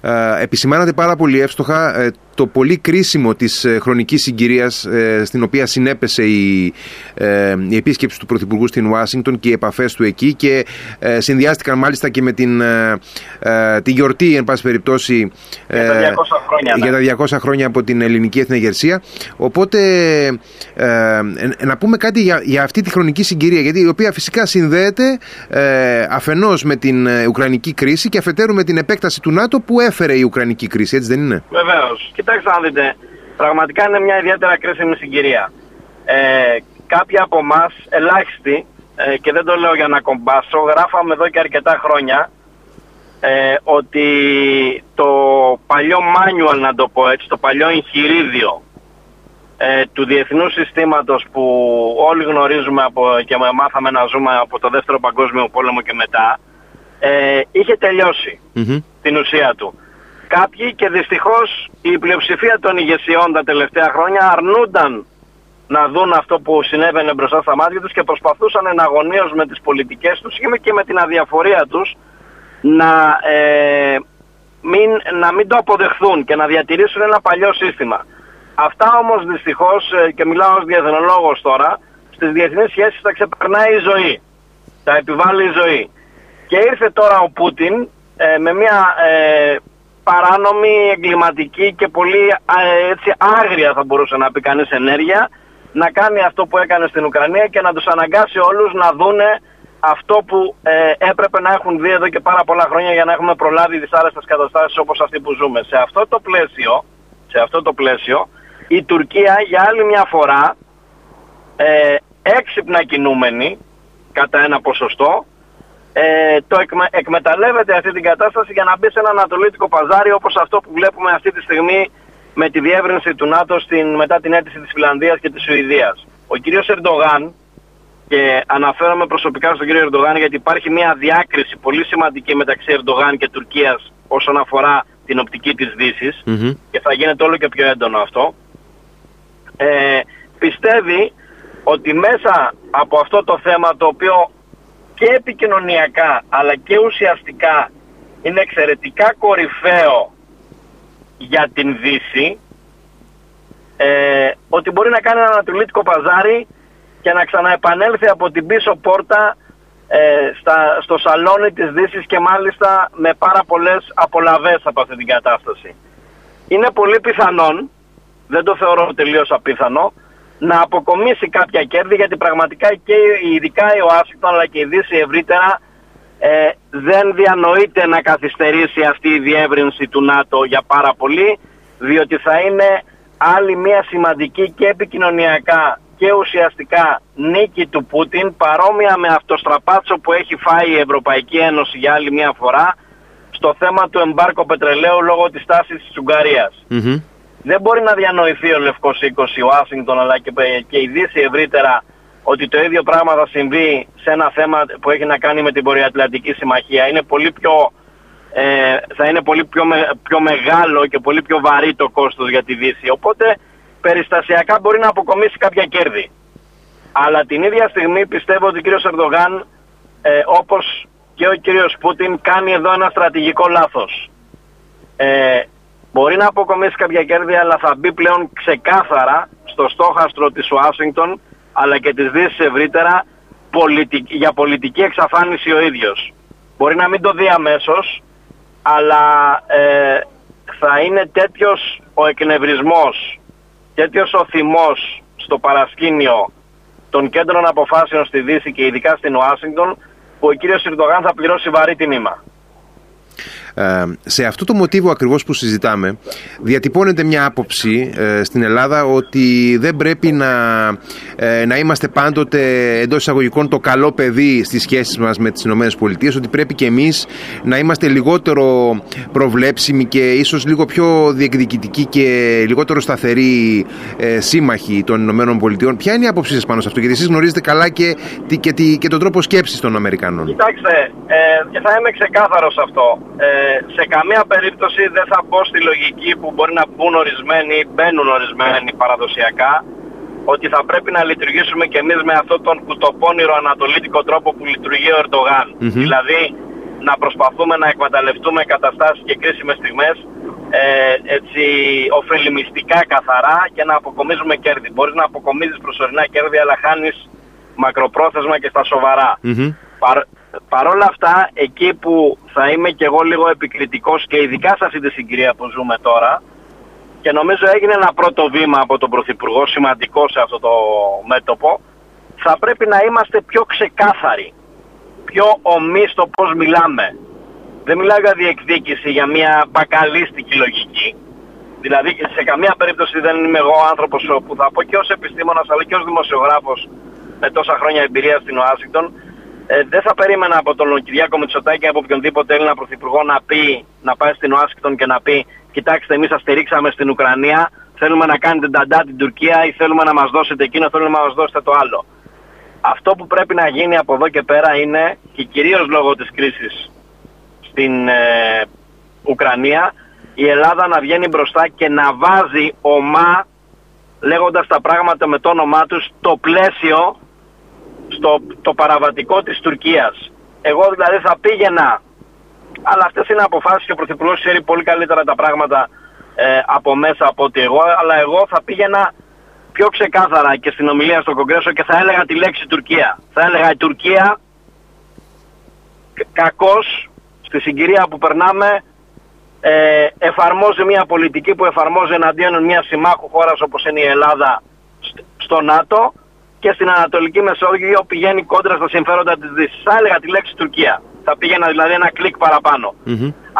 Ε, 0.00 0.42
επισημάνατε 0.42 0.92
πάρα 0.92 1.16
πολύ 1.16 1.40
εύστοχα 1.40 2.00
ε, 2.00 2.12
το 2.34 2.46
πολύ 2.46 2.76
κρίσιμο 2.76 3.34
της 3.34 3.64
ε, 3.64 3.78
χρονικής 3.78 4.22
συγκυρίας 4.22 4.84
ε, 4.84 5.24
στην 5.24 5.42
οποία 5.42 5.66
συνέπεσε 5.66 6.22
η, 6.22 6.72
ε, 7.14 7.56
η 7.68 7.76
επίσκεψη 7.76 8.18
του 8.18 8.26
Πρωθυπουργού 8.26 8.66
στην 8.68 8.86
Ουάσιγκτον 8.86 9.40
και 9.40 9.48
οι 9.48 9.52
επαφές 9.52 9.94
του 9.94 10.04
εκεί 10.04 10.34
και 10.34 10.66
συνδυάστηκαν 11.18 11.78
μάλιστα 11.78 12.08
και 12.08 12.22
με 12.22 12.32
την, 12.32 12.62
τη 13.82 13.90
γιορτή 13.90 14.36
εν 14.36 14.44
πάση 14.44 14.62
περιπτώσει 14.62 15.30
για 15.70 15.86
τα 15.86 15.94
200 15.94 16.04
χρόνια, 16.46 16.76
ναι. 16.76 17.00
για 17.00 17.16
τα 17.16 17.24
200 17.36 17.38
χρόνια 17.40 17.66
από 17.66 17.82
την 17.82 18.00
ελληνική 18.00 18.40
εθνεγερσία 18.40 19.02
οπότε 19.36 19.78
να 21.58 21.76
πούμε 21.78 21.96
κάτι 21.96 22.22
για, 22.22 22.40
για 22.44 22.62
αυτή 22.62 22.82
τη 22.82 22.90
χρονική 22.90 23.22
συγκυρία 23.22 23.60
γιατί 23.60 23.80
η 23.80 23.88
οποία 23.88 24.12
φυσικά 24.12 24.46
συνδέεται 24.46 25.18
αφενός 26.10 26.64
με 26.64 26.76
την 26.76 27.06
Ουκρανική 27.28 27.72
κρίση 27.72 28.08
και 28.08 28.18
αφετέρου 28.18 28.54
με 28.54 28.64
την 28.64 28.76
επέκταση 28.76 29.20
του 29.20 29.30
ΝΑΤΟ 29.30 29.60
που 29.60 29.80
έφερε 29.80 30.14
η 30.14 30.22
Ουκρανική 30.22 30.66
κρίση 30.66 30.96
έτσι 30.96 31.08
δεν 31.08 31.20
είναι; 31.20 31.42
Βεβαίως 31.50 32.12
Κοιτάξτε 32.32 32.60
να 32.60 32.68
δείτε, 32.68 32.96
πραγματικά 33.36 33.88
είναι 33.88 34.00
μια 34.00 34.18
ιδιαίτερα 34.18 34.58
κρίσιμη 34.58 34.96
συγκυρία. 34.96 35.52
Ε, 36.04 36.56
κάποιοι 36.86 37.16
από 37.18 37.38
εμά, 37.38 37.66
ελάχιστοι, 37.88 38.66
ε, 38.96 39.16
και 39.16 39.32
δεν 39.32 39.44
το 39.44 39.54
λέω 39.56 39.74
για 39.74 39.88
να 39.88 40.00
κομπάσω, 40.00 40.58
γράφαμε 40.58 41.12
εδώ 41.12 41.28
και 41.28 41.38
αρκετά 41.38 41.80
χρόνια 41.84 42.30
ε, 43.20 43.54
ότι 43.62 44.08
το 44.94 45.08
παλιό 45.66 45.98
manual, 46.16 46.58
να 46.58 46.74
το 46.74 46.88
πω 46.88 47.08
έτσι, 47.08 47.28
το 47.28 47.36
παλιό 47.36 47.68
εγχειρίδιο 47.68 48.62
ε, 49.56 49.82
του 49.92 50.04
διεθνούς 50.04 50.52
συστήματος 50.52 51.26
που 51.32 51.42
όλοι 52.10 52.24
γνωρίζουμε 52.24 52.82
από, 52.82 53.02
και 53.26 53.36
μάθαμε 53.54 53.90
να 53.90 54.06
ζούμε 54.06 54.36
από 54.36 54.58
το 54.58 54.68
δεύτερο 54.68 55.00
παγκόσμιο 55.00 55.48
πόλεμο 55.48 55.80
και 55.80 55.92
μετά, 55.92 56.38
ε, 56.98 57.40
είχε 57.52 57.76
την 59.02 59.16
ουσία 59.16 59.54
του. 59.56 59.74
Κάποιοι 60.38 60.74
και 60.74 60.88
δυστυχώς 60.88 61.70
η 61.82 61.98
πλειοψηφία 61.98 62.58
των 62.60 62.76
ηγεσιών 62.76 63.32
τα 63.32 63.42
τελευταία 63.42 63.88
χρόνια 63.94 64.30
αρνούνταν 64.32 65.06
να 65.66 65.88
δουν 65.88 66.12
αυτό 66.12 66.40
που 66.40 66.62
συνέβαινε 66.62 67.14
μπροστά 67.14 67.42
στα 67.42 67.56
μάτια 67.56 67.80
τους 67.80 67.92
και 67.92 68.02
προσπαθούσαν 68.02 68.66
εναγωνίως 68.66 69.32
με 69.32 69.46
τις 69.46 69.60
πολιτικές 69.60 70.20
τους 70.22 70.38
και 70.62 70.72
με 70.72 70.84
την 70.84 70.98
αδιαφορία 70.98 71.66
τους 71.70 71.96
να, 72.60 73.18
ε, 73.22 73.98
μην, 74.62 74.90
να 75.20 75.32
μην 75.32 75.48
το 75.48 75.56
αποδεχθούν 75.56 76.24
και 76.24 76.36
να 76.36 76.46
διατηρήσουν 76.46 77.02
ένα 77.02 77.20
παλιό 77.20 77.52
σύστημα. 77.52 78.06
Αυτά 78.54 78.98
όμως 79.02 79.26
δυστυχώς, 79.26 79.92
ε, 79.92 80.12
και 80.12 80.24
μιλάω 80.24 80.54
ως 80.58 80.64
διεθνολόγος 80.64 81.40
τώρα, 81.42 81.78
στις 82.10 82.32
διεθνείς 82.32 82.70
σχέσεις 82.70 83.00
θα 83.02 83.12
ξεπερνάει 83.12 83.74
η 83.74 83.82
ζωή. 83.90 84.22
Θα 84.84 84.96
επιβάλλει 84.96 85.44
η 85.44 85.52
ζωή. 85.60 85.90
Και 86.46 86.58
ήρθε 86.70 86.90
τώρα 86.90 87.18
ο 87.18 87.30
Πούτιν 87.30 87.88
ε, 88.16 88.38
με 88.38 88.52
μια 88.54 88.94
ε, 89.10 89.56
παράνομη, 90.04 90.90
εγκληματική 90.94 91.74
και 91.74 91.88
πολύ 91.88 92.34
έτσι 92.90 93.12
άγρια 93.18 93.72
θα 93.72 93.84
μπορούσε 93.84 94.16
να 94.16 94.32
πει 94.32 94.40
κανείς 94.40 94.70
ενέργεια 94.70 95.28
να 95.72 95.90
κάνει 95.90 96.20
αυτό 96.20 96.46
που 96.46 96.58
έκανε 96.58 96.86
στην 96.86 97.04
Ουκρανία 97.04 97.46
και 97.46 97.60
να 97.60 97.72
τους 97.72 97.86
αναγκάσει 97.86 98.38
όλους 98.38 98.72
να 98.72 98.92
δούνε 98.92 99.40
αυτό 99.80 100.22
που 100.26 100.54
ε, 100.62 100.92
έπρεπε 100.98 101.40
να 101.40 101.52
έχουν 101.52 101.80
δει 101.80 101.90
εδώ 101.90 102.08
και 102.08 102.20
πάρα 102.20 102.44
πολλά 102.44 102.66
χρόνια 102.70 102.92
για 102.92 103.04
να 103.04 103.12
έχουμε 103.12 103.34
προλάβει 103.34 103.78
δυσάρεστες 103.78 104.24
καταστάσεις 104.24 104.78
όπως 104.78 105.00
αυτή 105.00 105.20
που 105.20 105.32
ζούμε. 105.32 105.62
Σε 105.62 105.76
αυτό 105.76 106.06
το 106.08 106.20
πλαίσιο, 106.20 106.84
σε 107.26 107.40
αυτό 107.40 107.62
το 107.62 107.72
πλαίσιο 107.72 108.28
η 108.68 108.82
Τουρκία 108.82 109.36
για 109.46 109.64
άλλη 109.68 109.84
μια 109.84 110.04
φορά 110.08 110.56
ε, 111.56 111.96
έξυπνα 112.22 112.84
κινούμενη 112.84 113.58
κατά 114.12 114.44
ένα 114.44 114.60
ποσοστό 114.60 115.24
ε, 115.92 116.38
το 116.48 116.60
εκμε, 116.60 116.86
εκμεταλλεύεται 116.90 117.76
αυτή 117.76 117.92
την 117.92 118.02
κατάσταση 118.02 118.52
για 118.52 118.64
να 118.64 118.76
μπει 118.78 118.90
σε 118.90 118.98
ένα 118.98 119.10
ανατολίτικο 119.10 119.68
παζάρι 119.68 120.12
όπως 120.12 120.36
αυτό 120.36 120.60
που 120.60 120.70
βλέπουμε 120.74 121.10
αυτή 121.10 121.32
τη 121.32 121.40
στιγμή 121.40 121.90
με 122.34 122.50
τη 122.50 122.60
διεύρυνση 122.60 123.14
του 123.14 123.26
ΝΑΤΟ 123.26 123.60
στην, 123.60 123.94
μετά 123.94 124.20
την 124.20 124.32
αίτηση 124.32 124.58
της 124.58 124.70
Φιλανδίας 124.72 125.18
και 125.18 125.30
της 125.30 125.42
Σουηδίας. 125.42 126.06
Ο 126.26 126.36
κύριος 126.36 126.68
Ερντογάν, 126.68 127.34
και 128.08 128.42
αναφέρομαι 128.46 129.06
προσωπικά 129.06 129.54
στον 129.54 129.66
κύριο 129.66 129.80
Ερντογάν 129.80 130.16
γιατί 130.16 130.36
υπάρχει 130.36 130.70
μια 130.70 130.94
διάκριση 130.98 131.56
πολύ 131.56 131.84
σημαντική 131.84 132.34
μεταξύ 132.36 132.72
Ερντογάν 132.72 133.16
και 133.16 133.28
Τουρκίας 133.28 133.92
όσον 134.08 134.36
αφορά 134.36 134.86
την 135.06 135.18
οπτική 135.18 135.54
της 135.54 135.74
δυσης 135.76 136.22
και 136.70 136.80
θα 136.80 136.92
γίνεται 136.92 137.24
όλο 137.24 137.36
και 137.36 137.48
πιο 137.48 137.66
έντονο 137.66 137.98
αυτό. 137.98 138.34
Ε, 139.56 140.00
πιστεύει 140.38 141.12
ότι 141.64 141.92
μέσα 141.94 142.54
από 142.70 142.98
αυτό 142.98 143.24
το 143.24 143.38
θέμα 143.42 143.76
το 143.76 143.86
οποίο 143.86 144.30
και 144.94 145.04
επικοινωνιακά 145.04 146.22
αλλά 146.28 146.56
και 146.56 146.78
ουσιαστικά 146.78 147.70
είναι 148.22 148.40
εξαιρετικά 148.40 149.14
κορυφαίο 149.18 150.12
για 151.18 151.48
την 151.54 151.78
Δύση 151.80 152.38
ε, 153.76 154.30
ότι 154.48 154.70
μπορεί 154.70 154.90
να 154.90 155.00
κάνει 155.00 155.20
ένα 155.20 155.30
ανατολίτικο 155.30 155.82
παζάρι 155.82 156.46
και 157.02 157.12
να 157.12 157.24
ξαναεπανέλθει 157.24 158.08
από 158.08 158.30
την 158.30 158.46
πίσω 158.46 158.76
πόρτα 158.76 159.36
ε, 159.88 160.30
στα, 160.40 160.78
στο 160.82 160.98
σαλόνι 160.98 161.52
της 161.52 161.70
Δύσης 161.70 162.06
και 162.06 162.18
μάλιστα 162.18 162.90
με 162.94 163.14
πάρα 163.18 163.44
πολλές 163.46 163.90
απολαβές 163.94 164.60
από 164.62 164.80
αυτή 164.80 164.96
την 164.96 165.06
κατάσταση. 165.06 165.74
Είναι 166.48 166.70
πολύ 166.70 167.00
πιθανόν, 167.00 167.70
δεν 168.26 168.44
το 168.44 168.56
θεωρώ 168.56 168.92
τελείως 168.94 169.30
απίθανο, 169.30 169.92
να 170.48 170.60
αποκομίσει 170.60 171.28
κάποια 171.28 171.62
κέρδη 171.64 171.94
γιατί 171.94 172.16
πραγματικά 172.16 172.68
και 172.86 172.96
ειδικά 173.34 173.66
η 173.76 173.80
Οάσιγκτον 173.90 174.30
αλλά 174.34 174.46
και 174.46 174.58
η 174.58 174.64
Δύση 174.64 174.96
ευρύτερα 174.96 175.60
ε, 176.18 176.50
δεν 176.70 177.14
διανοείται 177.14 177.86
να 177.86 178.00
καθυστερήσει 178.00 178.80
αυτή 178.82 179.08
η 179.08 179.18
διεύρυνση 179.18 179.88
του 179.88 180.02
ΝΑΤΟ 180.02 180.44
για 180.44 180.62
πάρα 180.66 180.94
πολύ 180.94 181.38
διότι 181.78 182.16
θα 182.16 182.40
είναι 182.40 182.82
άλλη 183.16 183.56
μια 183.56 183.84
σημαντική 183.88 184.50
και 184.50 184.66
επικοινωνιακά 184.66 185.80
και 185.96 186.12
ουσιαστικά 186.12 187.02
νίκη 187.14 187.66
του 187.66 187.84
Πούτιν 187.84 188.36
παρόμοια 188.36 188.96
με 188.96 189.08
αυτό 189.08 189.36
στραπάτσο 189.36 189.94
που 190.02 190.12
έχει 190.12 190.36
φάει 190.36 190.70
η 190.70 190.78
Ευρωπαϊκή 190.78 191.36
Ένωση 191.36 191.78
για 191.78 191.92
άλλη 191.92 192.12
μια 192.12 192.32
φορά 192.38 192.74
στο 193.30 193.54
θέμα 193.58 193.88
του 193.90 193.98
εμπάρκο 193.98 194.46
πετρελαίου 194.46 195.02
λόγω 195.02 195.30
της 195.30 195.44
τάσης 195.46 195.84
της 195.86 195.96
ουγγαριας 195.98 196.64
Δεν 197.42 197.60
μπορεί 197.60 197.80
να 197.82 197.94
διανοηθεί 197.94 198.52
ο 198.52 198.58
Λευκός 198.58 199.00
Οίκος, 199.00 199.36
ο 199.44 199.48
Άσιγκτον 199.60 199.98
αλλά 200.00 200.18
και, 200.18 200.32
και 200.68 200.78
η 200.80 200.88
Δύση 200.88 201.20
ευρύτερα 201.20 201.84
ότι 202.22 202.48
το 202.48 202.62
ίδιο 202.62 202.82
πράγμα 202.82 203.14
θα 203.14 203.26
συμβεί 203.26 203.88
σε 204.02 204.10
ένα 204.10 204.30
θέμα 204.30 204.64
που 204.80 204.90
έχει 204.90 205.04
να 205.04 205.18
κάνει 205.18 205.42
με 205.42 205.52
την 205.52 205.62
Βορειοατλαντική 205.64 206.32
Συμμαχία. 206.32 206.88
Είναι 206.88 207.02
πολύ 207.02 207.32
πιο, 207.32 207.72
ε, 208.32 208.76
θα 208.96 209.04
είναι 209.08 209.22
πολύ 209.22 209.44
πιο, 209.44 209.64
πιο 210.02 210.20
μεγάλο 210.20 210.86
και 210.86 210.98
πολύ 210.98 211.22
πιο 211.22 211.40
βαρύ 211.40 211.74
το 211.74 211.88
κόστος 211.88 212.30
για 212.30 212.42
τη 212.42 212.54
Δύση. 212.54 212.88
Οπότε 212.88 213.36
περιστασιακά 213.80 214.58
μπορεί 214.60 214.78
να 214.78 214.88
αποκομίσει 214.88 215.36
κάποια 215.38 215.64
κέρδη. 215.64 216.10
Αλλά 216.92 217.24
την 217.24 217.42
ίδια 217.42 217.68
στιγμή 217.68 218.06
πιστεύω 218.06 218.46
ότι 218.46 218.58
ο 218.58 218.60
κύριος 218.60 218.84
Ερδογάν, 218.84 219.46
ε, 220.02 220.22
όπως 220.26 220.86
και 221.14 221.28
ο 221.28 221.34
κύριος 221.34 221.76
Πούτιν, 221.80 222.20
κάνει 222.20 222.52
εδώ 222.52 222.72
ένα 222.72 222.88
στρατηγικό 222.90 223.48
λάθος. 223.48 224.10
Ε, 224.96 225.42
μπορεί 225.92 226.16
να 226.16 226.26
αποκομίσει 226.26 226.74
κάποια 226.76 227.04
κέρδη, 227.04 227.34
αλλά 227.34 227.56
θα 227.60 227.74
μπει 227.78 227.92
πλέον 227.92 228.30
ξεκάθαρα 228.32 229.28
στο 229.44 229.68
στόχαστρο 229.68 230.30
της 230.30 230.50
Ουάσιγκτον 230.50 231.20
αλλά 231.52 231.78
και 231.78 231.94
της 231.94 232.10
Δύσης 232.10 232.38
ευρύτερα 232.38 233.04
για 234.08 234.32
πολιτική 234.32 234.82
εξαφάνιση 234.82 235.52
ο 235.52 235.60
ίδιος. 235.60 236.12
Μπορεί 236.56 236.76
να 236.76 236.88
μην 236.88 237.00
το 237.00 237.12
δει 237.12 237.28
αμέσως, 237.28 238.02
αλλά 238.62 239.04
ε, 239.46 240.00
θα 240.58 240.80
είναι 240.80 241.06
τέτοιος 241.12 241.80
ο 241.94 242.06
εκνευρισμός, 242.06 243.20
τέτοιος 243.74 244.12
ο 244.12 244.24
θυμός 244.24 245.02
στο 245.16 245.38
παρασκήνιο 245.38 246.32
των 246.90 247.10
κέντρων 247.10 247.46
αποφάσεων 247.46 248.04
στη 248.04 248.20
Δύση 248.20 248.52
και 248.52 248.66
ειδικά 248.66 248.96
στην 248.96 249.16
Ουάσιγκτον, 249.16 249.76
που 250.20 250.28
ο 250.28 250.32
κύριος 250.32 250.64
Ιρδογάν 250.64 251.02
θα 251.02 251.14
πληρώσει 251.14 251.50
βαρύ 251.50 251.76
τιμήμα. 251.76 252.22
Ε, 253.54 253.84
σε 254.04 254.24
αυτό 254.24 254.44
το 254.44 254.54
μοτίβο 254.54 254.90
ακριβώς 254.90 255.24
που 255.24 255.32
συζητάμε 255.32 255.98
διατυπώνεται 256.42 257.04
μια 257.04 257.24
άποψη 257.24 257.92
ε, 257.96 258.24
στην 258.24 258.42
Ελλάδα 258.42 258.84
ότι 258.84 259.56
δεν 259.60 259.76
πρέπει 259.76 260.12
να, 260.12 260.26
ε, 261.16 261.46
να 261.46 261.58
είμαστε 261.58 261.88
πάντοτε 261.88 262.40
εντός 262.80 263.00
εισαγωγικών 263.00 263.48
το 263.48 263.58
καλό 263.58 263.92
παιδί 263.92 264.44
στις 264.44 264.62
σχέσεις 264.62 264.98
μας 264.98 265.18
με 265.18 265.30
τις 265.30 265.44
ΗΠΑ 265.44 265.66
ότι 266.16 266.28
πρέπει 266.28 266.54
και 266.54 266.66
εμείς 266.66 267.06
να 267.42 267.58
είμαστε 267.58 267.88
λιγότερο 267.88 268.76
προβλέψιμοι 269.12 269.84
και 269.84 270.12
ίσως 270.12 270.46
λίγο 270.46 270.64
πιο 270.64 271.12
διεκδικητικοί 271.12 271.86
και 271.86 272.44
λιγότερο 272.48 272.80
σταθεροί 272.80 273.66
σύμμαχοι 274.18 274.82
των 274.86 275.08
ΗΠΑ. 275.08 275.74
Ποια 275.76 275.94
είναι 275.94 276.04
η 276.04 276.08
άποψή 276.08 276.34
σας 276.34 276.46
πάνω 276.46 276.60
σε 276.60 276.68
αυτό 276.68 276.80
γιατί 276.80 276.94
εσείς 276.94 277.06
γνωρίζετε 277.06 277.40
καλά 277.40 277.68
και, 277.68 277.96
και, 278.40 278.52
και 278.78 278.88
τον 278.88 278.98
τρόπο 278.98 279.22
σκέψης 279.22 279.60
των 279.60 279.76
Αμερικανών; 279.76 280.26
Κοιτάξτε, 280.26 280.90
και 281.50 281.60
θα 281.60 281.76
είμαι 281.78 281.90
ξεκάθαρος 281.90 282.56
αυτό 282.58 282.98
σε 283.76 283.84
καμία 283.94 284.22
περίπτωση 284.32 284.82
δεν 284.96 285.06
θα 285.12 285.20
μπω 285.26 285.40
στη 285.50 285.60
λογική 285.68 286.10
που 286.20 286.28
μπορεί 286.34 286.52
να 286.60 286.64
μπουν 286.70 286.94
ορισμένοι, 287.02 287.56
μπαίνουν 287.74 288.08
ορισμένοι 288.16 288.70
παραδοσιακά, 288.82 289.64
ότι 290.24 290.46
θα 290.48 290.60
πρέπει 290.64 290.90
να 290.96 291.04
λειτουργήσουμε 291.04 291.64
κι 291.66 291.76
εμείς 291.76 292.00
με 292.08 292.14
αυτόν 292.20 292.42
τον 292.42 292.56
κουτοπώνυρο 292.66 293.34
ανατολίτικο 293.42 294.00
τρόπο 294.08 294.28
που 294.34 294.44
λειτουργεί 294.44 294.90
ο 294.92 294.98
ερντογαν 295.02 295.46
Δηλαδή 295.58 296.20
να 296.88 296.94
προσπαθούμε 297.02 297.56
να 297.56 297.68
εκμεταλλευτούμε 297.68 298.40
καταστάσεις 298.44 299.02
και 299.04 299.16
κρίσιμες 299.22 299.56
στιγμές 299.56 299.96
ε, 300.50 301.14
έτσι 301.16 301.44
ωφελημιστικά 302.00 302.80
καθαρά 302.94 303.38
και 303.54 303.64
να 303.64 303.74
αποκομίζουμε 303.74 304.36
κέρδη. 304.36 304.68
Μπορείς 304.72 304.94
να 304.94 305.04
αποκομίζεις 305.04 305.58
προσωρινά 305.64 306.04
κέρδη 306.06 306.38
αλλά 306.38 306.56
χάνεις 306.64 306.96
μακροπρόθεσμα 307.54 308.38
και 308.38 308.48
στα 308.48 308.64
σοβαρά. 308.64 309.18
Παρ' 309.78 310.02
όλα 310.74 310.86
αυτά, 310.88 311.30
εκεί 311.32 311.74
που 311.74 312.18
θα 312.32 312.50
είμαι 312.50 312.70
και 312.70 312.84
εγώ 312.84 313.02
λίγο 313.02 313.28
επικριτικός 313.28 314.06
και 314.06 314.22
ειδικά 314.22 314.48
σε 314.48 314.64
αυτή 314.64 314.80
τη 314.80 314.90
συγκυρία 314.90 315.34
που 315.34 315.50
ζούμε 315.50 315.76
τώρα, 315.82 316.22
και 317.02 317.12
νομίζω 317.12 317.44
έγινε 317.54 317.72
ένα 317.72 317.92
πρώτο 317.94 318.28
βήμα 318.30 318.58
από 318.60 318.78
τον 318.78 318.90
Πρωθυπουργό, 318.90 319.46
σημαντικό 319.46 320.08
σε 320.08 320.20
αυτό 320.20 320.38
το 320.38 320.52
μέτωπο, 321.06 321.60
θα 322.16 322.36
πρέπει 322.38 322.66
να 322.66 322.78
είμαστε 322.86 323.20
πιο 323.20 323.42
ξεκάθαροι, 323.44 324.32
πιο 325.04 325.24
ομοί 325.42 325.84
στο 325.86 326.06
πώς 326.06 326.34
μιλάμε. 326.34 326.96
Δεν 327.64 327.78
μιλάω 327.78 327.98
για 328.00 328.12
διεκδίκηση, 328.16 328.90
για 328.90 329.06
μια 329.06 329.44
μπακαλίστικη 329.50 330.34
λογική. 330.34 330.94
Δηλαδή 331.60 331.90
σε 332.16 332.22
καμία 332.24 332.54
περίπτωση 332.58 333.00
δεν 333.00 333.24
είμαι 333.24 333.38
εγώ 333.38 333.56
άνθρωπος 333.70 334.02
που 334.26 334.36
θα 334.36 334.50
πω 334.52 334.62
και 334.62 334.76
ως 334.76 334.88
επιστήμονας 334.88 335.46
αλλά 335.50 335.64
και 335.64 335.74
ως 335.74 335.84
δημοσιογράφος 335.84 336.68
με 337.20 337.30
τόσα 337.30 337.54
χρόνια 337.60 337.82
εμπειρία 337.82 338.18
στην 338.22 338.38
Ουάσιγκτον, 338.38 338.92
ε, 339.46 339.62
δεν 339.68 339.82
θα 339.82 339.94
περίμενα 339.94 340.38
από 340.38 340.54
τον 340.54 340.82
Κυριάκο 340.82 341.18
Μητσοτάκη 341.18 341.66
από 341.66 341.78
οποιονδήποτε 341.78 342.34
Έλληνα 342.34 342.54
Πρωθυπουργό 342.54 343.02
να 343.02 343.22
πει, 343.26 343.64
να 343.82 343.96
πάει 343.96 344.12
στην 344.12 344.32
Ουάσιγκτον 344.32 344.76
και 344.76 344.86
να 344.86 345.00
πει 345.00 345.26
Κοιτάξτε, 345.52 345.94
εμείς 345.94 346.08
σας 346.08 346.20
στηρίξαμε 346.20 346.70
στην 346.70 346.90
Ουκρανία, 346.90 347.50
θέλουμε 347.74 348.06
να 348.06 348.18
κάνετε 348.18 348.48
ταντά 348.48 348.78
την 348.78 348.96
Τουρκία 348.96 349.44
ή 349.46 349.52
θέλουμε 349.52 349.82
να 349.84 349.92
μας 349.92 350.10
δώσετε 350.10 350.44
εκείνο, 350.44 350.70
θέλουμε 350.70 350.90
να 350.90 351.04
μας 351.04 351.14
δώσετε 351.14 351.40
το 351.40 351.52
άλλο. 351.60 351.84
Αυτό 352.60 352.94
που 352.94 353.06
πρέπει 353.06 353.34
να 353.34 353.48
γίνει 353.48 353.76
από 353.76 353.94
εδώ 353.94 354.08
και 354.08 354.22
πέρα 354.22 354.56
είναι, 354.56 354.98
και 355.12 355.22
κυρίως 355.22 355.66
λόγω 355.68 355.94
της 355.94 356.10
κρίσης 356.14 356.70
στην 357.40 357.88
ε, 357.88 357.94
Ουκρανία, 359.02 359.74
η 360.14 360.28
Ελλάδα 360.28 360.66
να 360.66 360.80
βγαίνει 360.80 361.08
μπροστά 361.08 361.48
και 361.48 361.68
να 361.68 361.94
βάζει 361.94 362.54
ομά, 362.60 363.26
λέγοντας 364.00 364.46
τα 364.46 364.60
πράγματα 364.60 365.06
με 365.06 365.18
το 365.18 365.28
όνομά 365.28 365.66
τους, 365.66 365.88
το 366.00 366.16
πλαίσιο 366.16 366.96
στο 367.96 368.20
το 368.42 368.54
παραβατικό 368.54 369.22
της 369.22 369.40
Τουρκίας. 369.40 370.10
Εγώ 370.42 370.70
δηλαδή 370.74 370.98
θα 370.98 371.16
πήγαινα, 371.20 371.82
αλλά 372.62 372.84
αυτές 372.86 373.08
είναι 373.08 373.22
αποφάσεις 373.22 373.66
και 373.66 373.72
ο 373.72 373.74
Πρωθυπουργός 373.74 374.20
ξέρει 374.20 374.42
πολύ 374.42 374.62
καλύτερα 374.62 375.04
τα 375.04 375.14
πράγματα 375.14 375.68
ε, 376.14 376.40
από 376.46 376.76
μέσα 376.76 377.06
από 377.06 377.24
ότι 377.24 377.40
εγώ, 377.40 377.60
αλλά 377.78 378.00
εγώ 378.00 378.26
θα 378.28 378.42
πήγαινα 378.42 378.92
πιο 379.52 379.68
ξεκάθαρα 379.68 380.36
και 380.36 380.50
στην 380.50 380.68
ομιλία 380.68 381.00
στο 381.00 381.14
Κογκρέσο 381.14 381.52
και 381.52 381.62
θα 381.62 381.78
έλεγα 381.78 382.04
τη 382.04 382.14
λέξη 382.14 382.46
Τουρκία. 382.46 382.98
Θα 383.12 383.22
έλεγα 383.22 383.50
η 383.50 383.56
Τουρκία 383.56 384.18
κακώς 386.12 386.90
στη 387.22 387.40
συγκυρία 387.40 387.86
που 387.90 387.98
περνάμε 387.98 388.62
ε, 389.40 389.86
εφαρμόζει 389.98 390.64
μια 390.64 390.84
πολιτική 390.86 391.34
που 391.34 391.44
εφαρμόζει 391.44 391.94
εναντίον 391.94 392.44
μιας 392.44 392.66
συμμάχου 392.66 393.08
χώρας 393.08 393.40
όπως 393.40 393.64
είναι 393.64 393.80
η 393.80 393.86
Ελλάδα 393.86 394.42
στο 395.16 395.40
ΝΑΤΟ 395.40 395.92
και 396.42 396.52
στην 396.56 396.68
Ανατολική 396.76 397.20
Μεσόγειο 397.28 397.80
πηγαίνει 397.90 398.22
κόντρα 398.32 398.54
στα 398.56 398.68
συμφέροντα 398.68 399.14
της 399.20 399.30
Δύσης. 399.36 399.60
Θα 399.66 399.74
έλεγα 399.78 399.96
τη 400.02 400.08
λέξη 400.14 400.32
Τουρκία. 400.36 400.82
Θα 401.04 401.12
πήγαινα 401.18 401.46
δηλαδή 401.54 401.72
ένα 401.80 401.90
κλικ 401.98 402.16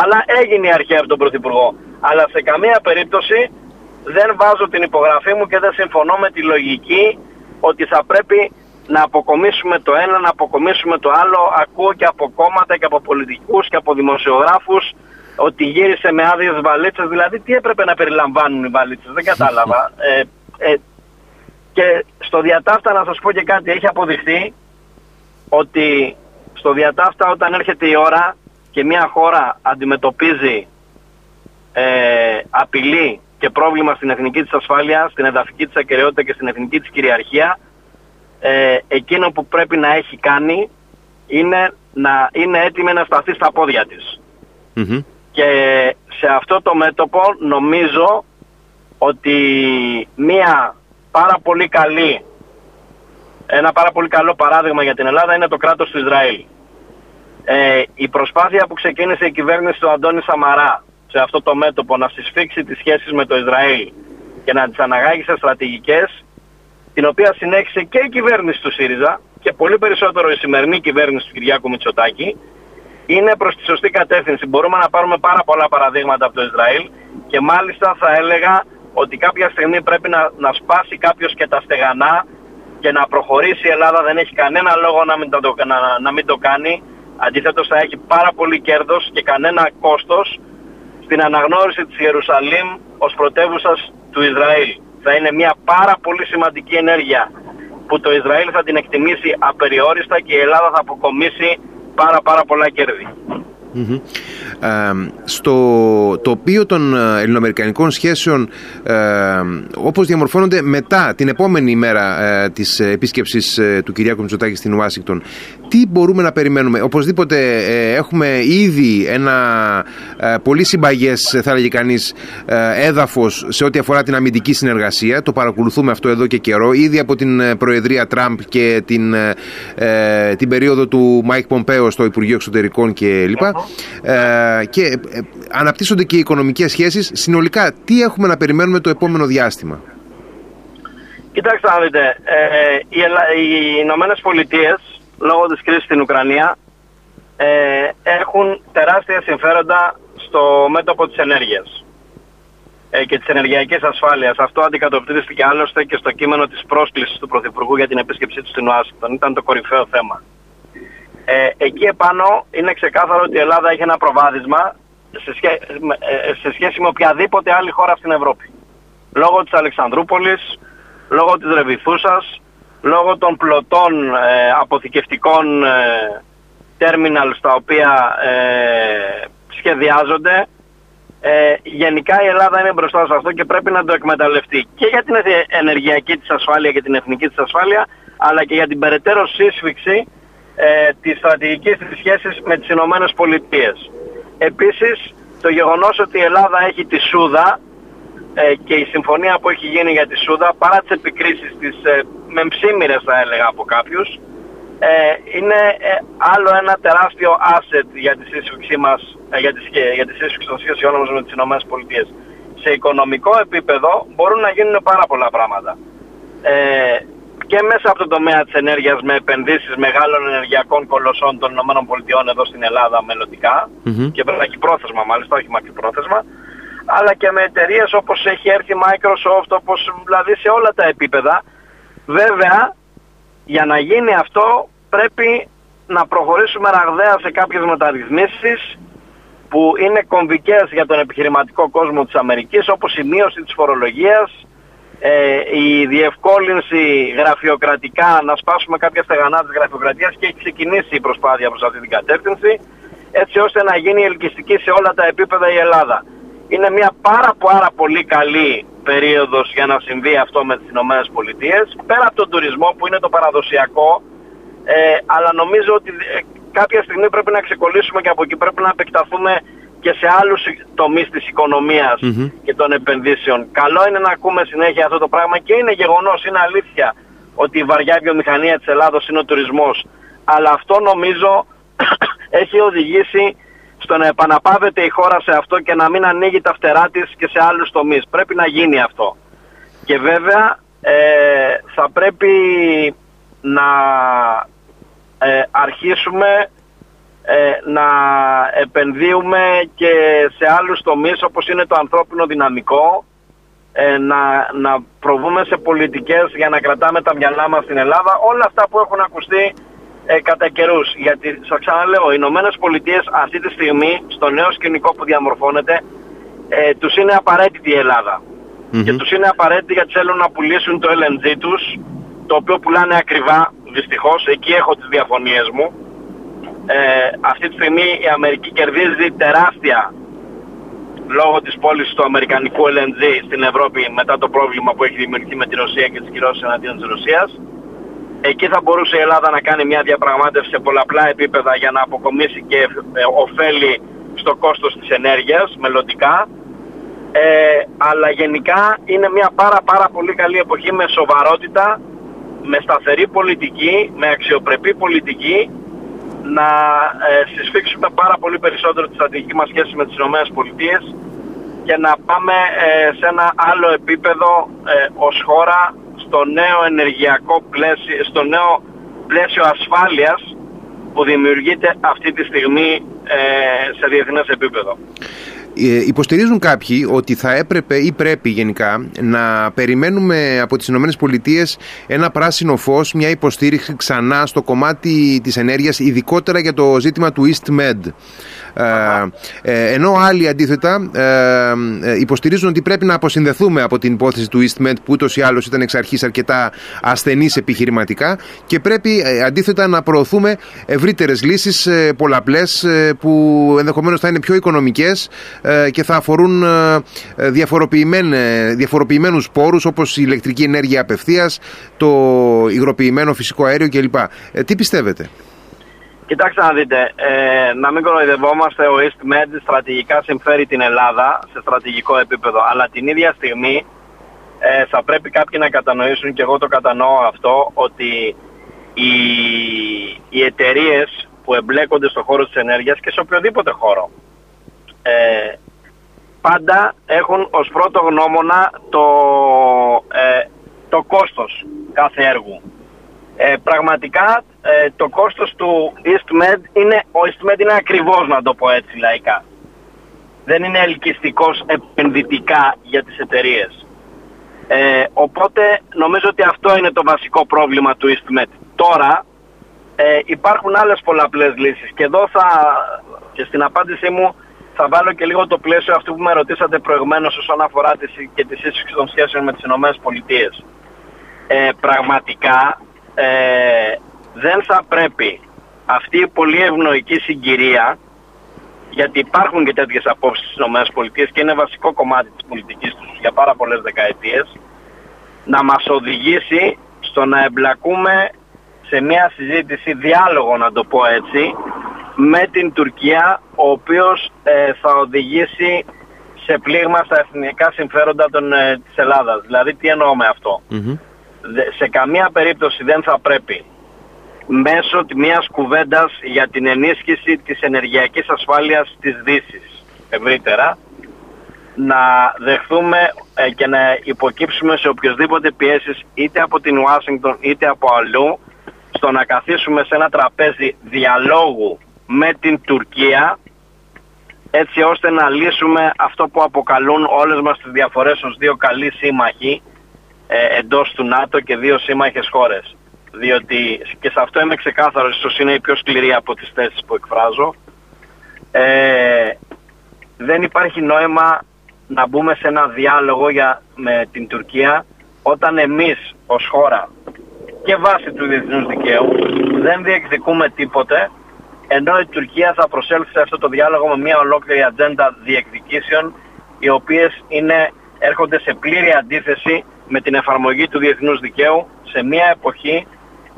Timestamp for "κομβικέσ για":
240.09-240.87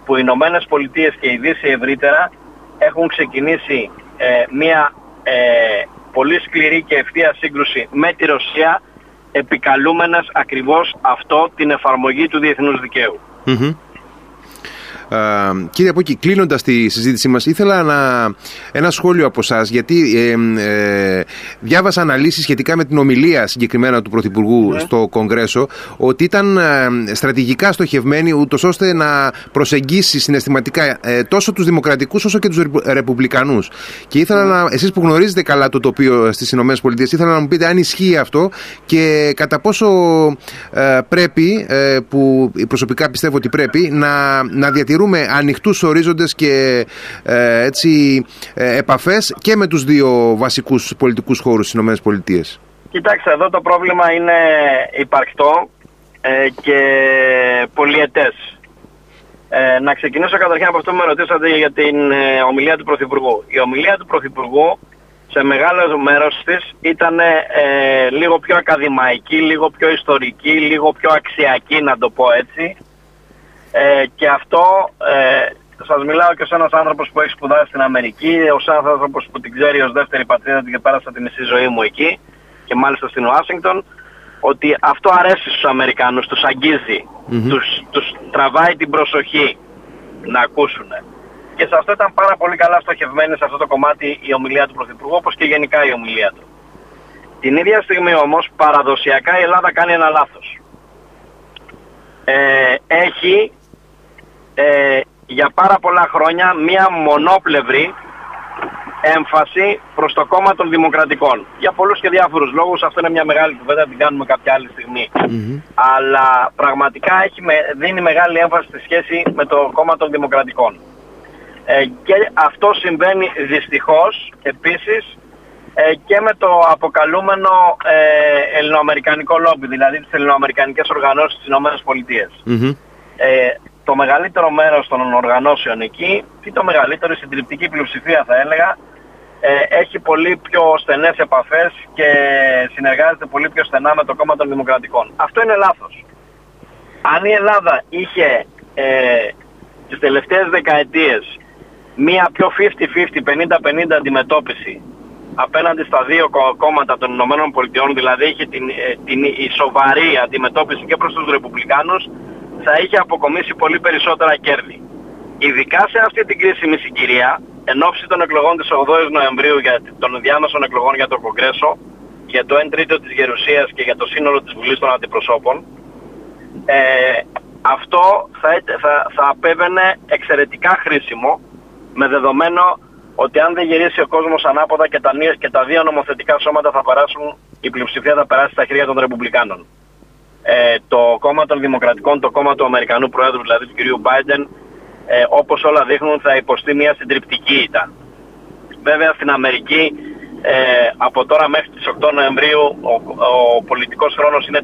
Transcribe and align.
που 0.05 0.17
οι 0.17 0.21
Ηνωμένες 0.23 0.67
Πολιτείες 0.69 1.15
και 1.21 1.31
η 1.31 1.37
Δύση 1.37 1.69
ευρύτερα 1.69 2.31
έχουν 2.79 3.09
ξεκινήσει 3.09 3.91
ε, 4.17 4.27
μια 4.51 4.93
ε, 5.23 5.35
πολύ 6.13 6.41
σκληρή 6.41 6.83
και 6.83 6.95
ευθεία 6.95 7.35
σύγκρουση 7.39 7.89
με 7.91 8.13
τη 8.13 8.25
Ρωσία 8.25 8.83
επικαλούμενες 9.33 10.31
ακριβώς 10.33 10.97
αυτό 11.01 11.51
την 11.57 11.71
εφαρμογή 11.71 12.29
του 12.29 12.39
διεθνούς 12.39 12.81
κύριε 15.71 15.91
Απόκη, 15.91 16.17
κλείνοντας 16.17 16.63
τη 16.63 16.89
συζήτησή 16.89 17.29
μας, 17.29 17.47
ήθελα 17.47 17.83
να, 17.83 18.31
ένα 18.73 18.91
σχόλιο 18.91 19.27
από 19.27 19.41
εσά, 19.43 19.63
γιατί 19.63 20.17
ε, 20.17 20.35
ε, 21.19 21.25
διάβασα 21.61 22.01
αναλύσεις 22.01 22.43
σχετικά 22.43 22.77
με 22.77 22.85
την 22.85 22.99
ομιλία 22.99 23.47
συγκεκριμένα 23.47 24.03
του 24.03 24.11
Πρωθυπουργού 24.11 24.73
ναι. 24.73 24.79
στο 24.79 25.09
Κογκρέσο, 25.11 25.69
ότι 25.97 26.25
ήταν 26.25 26.57
ε, 26.57 27.15
στρατηγικά 27.15 27.73
στοχευμένη, 27.73 28.33
ούτως 28.33 28.65
ώστε 28.65 28.93
να 28.93 29.33
προσεγγίσει 29.53 30.21
συναισθηματικά 30.21 30.99
ε, 31.01 31.23
τόσο 31.23 31.53
τους 31.53 31.65
Δημοκρατικούς 31.65 32.25
όσο 32.25 32.39
και 32.39 32.49
τους 32.49 32.63
Ρεπουμπλικανούς. 32.85 33.71
Και 34.09 34.19
ήθελα 34.19 34.45
ναι. 34.45 34.53
να, 34.53 34.69
εσείς 34.71 34.93
που 34.93 35.01
γνωρίζετε 35.01 35.43
καλά 35.43 35.69
το 35.69 35.81
τοπίο 35.81 36.33
στις 36.33 36.53
ΗΠΑ, 36.53 36.75
ήθελα 36.97 37.33
να 37.33 37.41
μου 37.41 37.49
πείτε 37.49 37.67
αν 37.67 37.77
ισχύει 37.77 38.17
αυτό 38.17 38.51
και 38.87 39.33
κατά 39.37 39.61
πόσο 39.61 39.89
πρέπει, 41.09 41.67
που 42.09 42.53
προσωπικά 42.69 43.11
πιστεύω 43.11 43.37
ότι 43.37 43.49
πρέπει, 43.49 43.89
να, 43.93 44.43
να 44.43 44.71
διατηρούμε 44.71 44.94
διατηρούμε 44.95 45.27
ανοιχτούς 45.31 45.83
ορίζοντες 45.83 46.35
και 46.35 46.87
ε, 47.23 47.65
έτσι, 47.65 48.25
ε, 48.55 48.77
επαφές 48.77 49.35
και 49.39 49.57
με 49.57 49.67
τους 49.67 49.85
δύο 49.85 50.37
βασικούς 50.37 50.95
πολιτικούς 50.99 51.41
χώρους 51.41 51.69
στις 51.69 51.81
ΗΠΑ. 51.81 52.43
Κοιτάξτε, 52.91 53.33
εδώ 53.33 53.51
το 53.51 53.61
πρόβλημα 53.61 54.13
είναι 54.13 54.33
υπαρκτό 54.99 55.69
ε, 56.21 56.49
και 56.63 56.79
πολυετές. 57.75 58.59
Ε, 59.49 59.81
να 59.81 59.95
ξεκινήσω 59.95 60.37
καταρχήν 60.39 60.67
από 60.67 60.77
αυτό 60.77 60.91
που 60.91 60.97
με 60.97 61.05
ρωτήσατε 61.05 61.49
για 61.57 61.73
την 61.73 62.11
ε, 62.11 62.43
ομιλία 62.49 62.77
του 62.77 62.85
Πρωθυπουργού. 62.85 63.45
Η 63.49 63.61
ομιλία 63.61 63.97
του 63.97 64.07
Πρωθυπουργού 64.07 64.79
σε 65.29 65.43
μεγάλο 65.43 65.99
μέρος 65.99 66.43
της 66.45 66.75
ήταν 66.81 67.19
ε, 67.19 67.25
λίγο 68.11 68.39
πιο 68.39 68.57
ακαδημαϊκή, 68.57 69.37
λίγο 69.37 69.71
πιο 69.71 69.89
ιστορική, 69.91 70.51
λίγο 70.71 70.93
πιο 70.93 71.11
αξιακή 71.13 71.83
να 71.83 71.99
το 71.99 72.11
πω 72.11 72.25
έτσι. 72.33 72.77
Ε, 73.77 74.07
και 74.15 74.29
αυτό 74.29 74.65
ε, 74.99 75.85
σας 75.87 76.05
μιλάω 76.05 76.35
και 76.35 76.43
ως 76.43 76.51
ένας 76.51 76.73
άνθρωπος 76.73 77.11
που 77.13 77.21
έχει 77.21 77.31
σπουδάσει 77.31 77.67
στην 77.67 77.81
Αμερική, 77.81 78.37
ως 78.55 78.67
ένας 78.69 78.85
άνθρωπος 78.85 79.29
που 79.33 79.41
την 79.41 79.53
ξέρει 79.53 79.81
ως 79.81 79.93
δεύτερη 79.93 80.25
πατρίδα 80.25 80.63
και 80.71 80.79
πέρασα 80.79 81.13
τη 81.13 81.21
μισή 81.23 81.43
ζωή 81.43 81.69
μου 81.69 81.83
εκεί 81.83 82.19
και 82.65 82.75
μάλιστα 82.75 83.09
στην 83.09 83.27
Ουάσιγκτον, 83.27 83.85
ότι 84.41 84.77
αυτό 84.81 85.11
αρέσει 85.19 85.51
στους 85.51 85.65
Αμερικάνους, 85.65 86.27
τους 86.27 86.43
αγγίζει, 86.43 87.09
τους, 87.49 87.67
τους 87.91 88.13
τραβάει 88.31 88.77
την 88.77 88.91
προσοχή 88.91 89.57
να 90.23 90.41
ακούσουν. 90.41 90.91
Και 91.57 91.67
σε 91.67 91.77
αυτό 91.79 91.93
ήταν 91.93 92.15
πάρα 92.15 92.37
πολύ 92.37 92.57
καλά 92.57 92.81
στοχευμένη 92.81 93.37
σε 93.37 93.45
αυτό 93.45 93.57
το 93.57 93.67
κομμάτι 93.67 94.19
η 94.23 94.35
ομιλία 94.35 94.67
του 94.67 94.75
Πρωθυπουργού, 94.75 95.15
όπως 95.17 95.35
και 95.37 95.45
γενικά 95.45 95.85
η 95.85 95.93
ομιλία 95.93 96.33
του. 96.35 96.45
Την 97.41 97.57
ίδια 97.57 97.83
στιγμή 97.83 98.15
όμως 98.15 98.49
παραδοσιακά 98.57 99.39
η 99.39 99.43
Ελλάδα 99.43 99.73
κάνει 99.73 99.93
ένα 99.93 100.09
λάθος. 100.09 100.59
Ε, 102.25 102.75
έχει 102.87 103.53
ε, 104.55 105.01
για 105.27 105.51
πάρα 105.55 105.79
πολλά 105.81 106.09
χρόνια 106.13 106.55
μία 106.55 106.89
μονόπλευρη 106.91 107.95
έμφαση 109.17 109.81
προς 109.95 110.13
το 110.13 110.27
κόμμα 110.27 110.55
των 110.55 110.71
Δημοκρατικών. 110.71 111.47
Για 111.59 111.73
πολλούς 111.73 112.01
και 112.01 112.09
διάφορους 112.09 112.53
λόγους, 112.53 112.83
αυτό 112.83 113.01
είναι 113.01 113.11
μια 113.11 113.25
μεγάλη 113.25 113.55
κουβέντα, 113.55 113.85
την 113.85 113.99
κάνουμε 113.99 114.25
κάποια 114.25 114.53
άλλη 114.53 114.69
Αλλά 115.75 116.53
πραγματικά 116.57 117.23
έχει, 117.25 117.41
δίνει 117.77 118.01
μεγάλη 118.01 118.39
έμφαση 118.39 118.69
στη 118.69 118.79
σχέση 118.79 119.23
με 119.35 119.45
το 119.45 119.71
κόμμα 119.73 119.97
των 119.97 120.11
Δημοκρατικών. 120.11 120.79
Ε, 121.65 121.85
και 121.85 122.15
αυτό 122.35 122.73
συμβαίνει 122.73 123.27
δυστυχώς 123.49 124.33
επίσης 124.43 125.17
ε, 125.75 125.95
και 126.07 126.21
με 126.21 126.35
το 126.39 126.59
αποκαλούμενο 126.71 127.77
ε, 127.85 128.59
ελληνοαμερικανικό 128.59 129.39
λόμπι, 129.39 129.67
δηλαδή 129.67 130.01
τις 130.01 130.13
ελληνοαμερικανικές 130.13 130.89
οργανώσεις 130.89 131.39
της 131.39 131.47
ΗΠΑ. 131.47 132.31
Mm-hmm. 132.47 132.77
Ε, 133.17 133.49
το 133.85 133.95
μεγαλύτερο 133.95 134.51
μέρος 134.51 134.89
των 134.89 135.15
οργανώσεων 135.15 135.81
εκεί 135.81 136.25
ή 136.45 136.53
το 136.53 136.65
μεγαλύτερο, 136.65 137.13
η 137.13 137.17
συντριπτική 137.17 137.69
πλειοψηφία 137.69 138.25
θα 138.27 138.41
έλεγα, 138.41 138.79
ε, 139.41 139.79
έχει 139.81 139.99
πολύ 139.99 140.37
πιο 140.37 140.75
στενές 140.79 141.17
επαφές 141.17 141.73
και 141.95 142.09
συνεργάζεται 142.75 143.27
πολύ 143.27 143.49
πιο 143.51 143.65
στενά 143.65 143.95
με 143.95 144.05
το 144.05 144.15
κόμμα 144.15 144.37
των 144.37 144.49
Δημοκρατικών. 144.49 145.13
Αυτό 145.17 145.43
είναι 145.43 145.57
λάθος. 145.57 146.05
Αν 147.03 147.25
η 147.25 147.31
Ελλάδα 147.31 147.83
είχε 147.89 148.47
ε, 148.75 148.85
τις 149.89 149.99
τελευταίες 149.99 150.49
δεκαετίες 150.49 151.39
μία 151.97 152.31
πιο 152.33 152.53
50-50, 152.59 153.89
50-50 153.89 153.93
αντιμετώπιση 153.99 154.83
απέναντι 155.35 155.85
στα 155.85 156.05
δύο 156.05 156.31
κόμματα 156.57 156.99
των 156.99 157.13
Ηνωμένων 157.13 157.51
Πολιτειών, 157.51 157.95
δηλαδή 157.95 158.25
είχε 158.25 158.47
την, 158.47 158.69
ε, 158.69 158.97
την, 159.05 159.25
η 159.25 159.51
σοβαρή 159.57 160.19
αντιμετώπιση 160.25 160.85
και 160.85 160.97
προς 160.97 161.13
τους 161.15 161.31
Ρεπουμπλικάνους 161.31 162.09
θα 162.67 162.75
είχε 162.83 162.97
αποκομίσει 162.97 163.55
πολύ 163.63 163.79
περισσότερα 163.81 164.37
κέρδη. 164.47 164.77
Ειδικά 165.39 165.81
σε 165.93 165.99
αυτή 166.07 166.25
την 166.25 166.39
κρίσιμη 166.39 166.77
συγκυρία, 166.85 167.31
εν 167.65 167.83
ώψη 167.89 168.05
των 168.07 168.21
εκλογών 168.21 168.57
της 168.57 168.69
8ης 168.81 169.11
Νοεμβρίου 169.11 169.59
για 169.59 169.77
των 169.99 170.21
διάμεσων 170.25 170.63
εκλογών 170.63 170.95
για 170.95 171.09
το 171.09 171.19
Κογκρέσο, 171.25 171.71
για 172.27 172.45
το 172.49 172.55
1 172.57 172.71
τρίτο 172.71 173.01
της 173.01 173.13
Γερουσίας 173.13 173.67
και 173.75 173.83
για 173.83 173.97
το 173.97 174.07
σύνολο 174.07 174.43
της 174.43 174.53
Βουλής 174.55 174.79
των 174.79 174.91
Αντιπροσώπων, 174.91 175.65
ε, 176.65 176.79
αυτό 177.63 178.03
θα, 178.41 178.51
θα, 178.81 178.93
θα 179.15 179.25
απέβαινε 179.35 179.87
εξαιρετικά 180.07 180.73
χρήσιμο 180.85 181.41
με 181.95 182.09
δεδομένο 182.09 182.63
ότι 183.15 183.41
αν 183.41 183.55
δεν 183.55 183.67
γυρίσει 183.67 184.01
ο 184.01 184.07
κόσμος 184.07 184.45
ανάποδα 184.45 184.89
και 184.89 185.01
τα, 185.01 185.11
και 185.39 185.51
τα 185.51 185.65
δύο 185.65 185.83
νομοθετικά 185.83 186.39
σώματα 186.39 186.71
θα 186.71 186.83
περάσουν, 186.83 187.37
η 187.61 187.71
πλειοψηφία 187.71 188.15
θα 188.15 188.27
περάσει 188.27 188.53
στα 188.53 188.65
χέρια 188.65 188.87
των 188.87 188.99
Ρεπουμπλικάνων 188.99 189.67
ε, 190.47 190.77
το 190.89 191.17
κόμμα 191.21 191.47
των 191.47 191.61
Δημοκρατικών, 191.61 192.21
το 192.21 192.31
κόμμα 192.31 192.55
του 192.55 192.65
Αμερικανού 192.65 193.09
Προέδρου, 193.09 193.43
δηλαδή 193.43 193.67
του 193.67 193.75
κυρίου 193.75 194.01
Biden, 194.07 194.47
ε, 195.07 195.25
όπως 195.29 195.65
όλα 195.65 195.85
δείχνουν 195.85 196.21
θα 196.21 196.37
υποστεί 196.37 196.75
μια 196.75 196.95
συντριπτική 196.99 197.55
ήττα. 197.55 197.91
Βέβαια 198.83 199.13
στην 199.13 199.31
Αμερική 199.31 199.93
ε, 200.43 200.91
από 200.97 201.27
τώρα 201.27 201.49
μέχρι 201.49 201.69
τις 201.69 201.85
8 202.01 202.13
Νοεμβρίου 202.13 202.63
ο, 202.81 202.95
ο 203.59 203.63
πολιτικός 203.63 204.15
χρόνος 204.15 204.47
είναι 204.47 204.63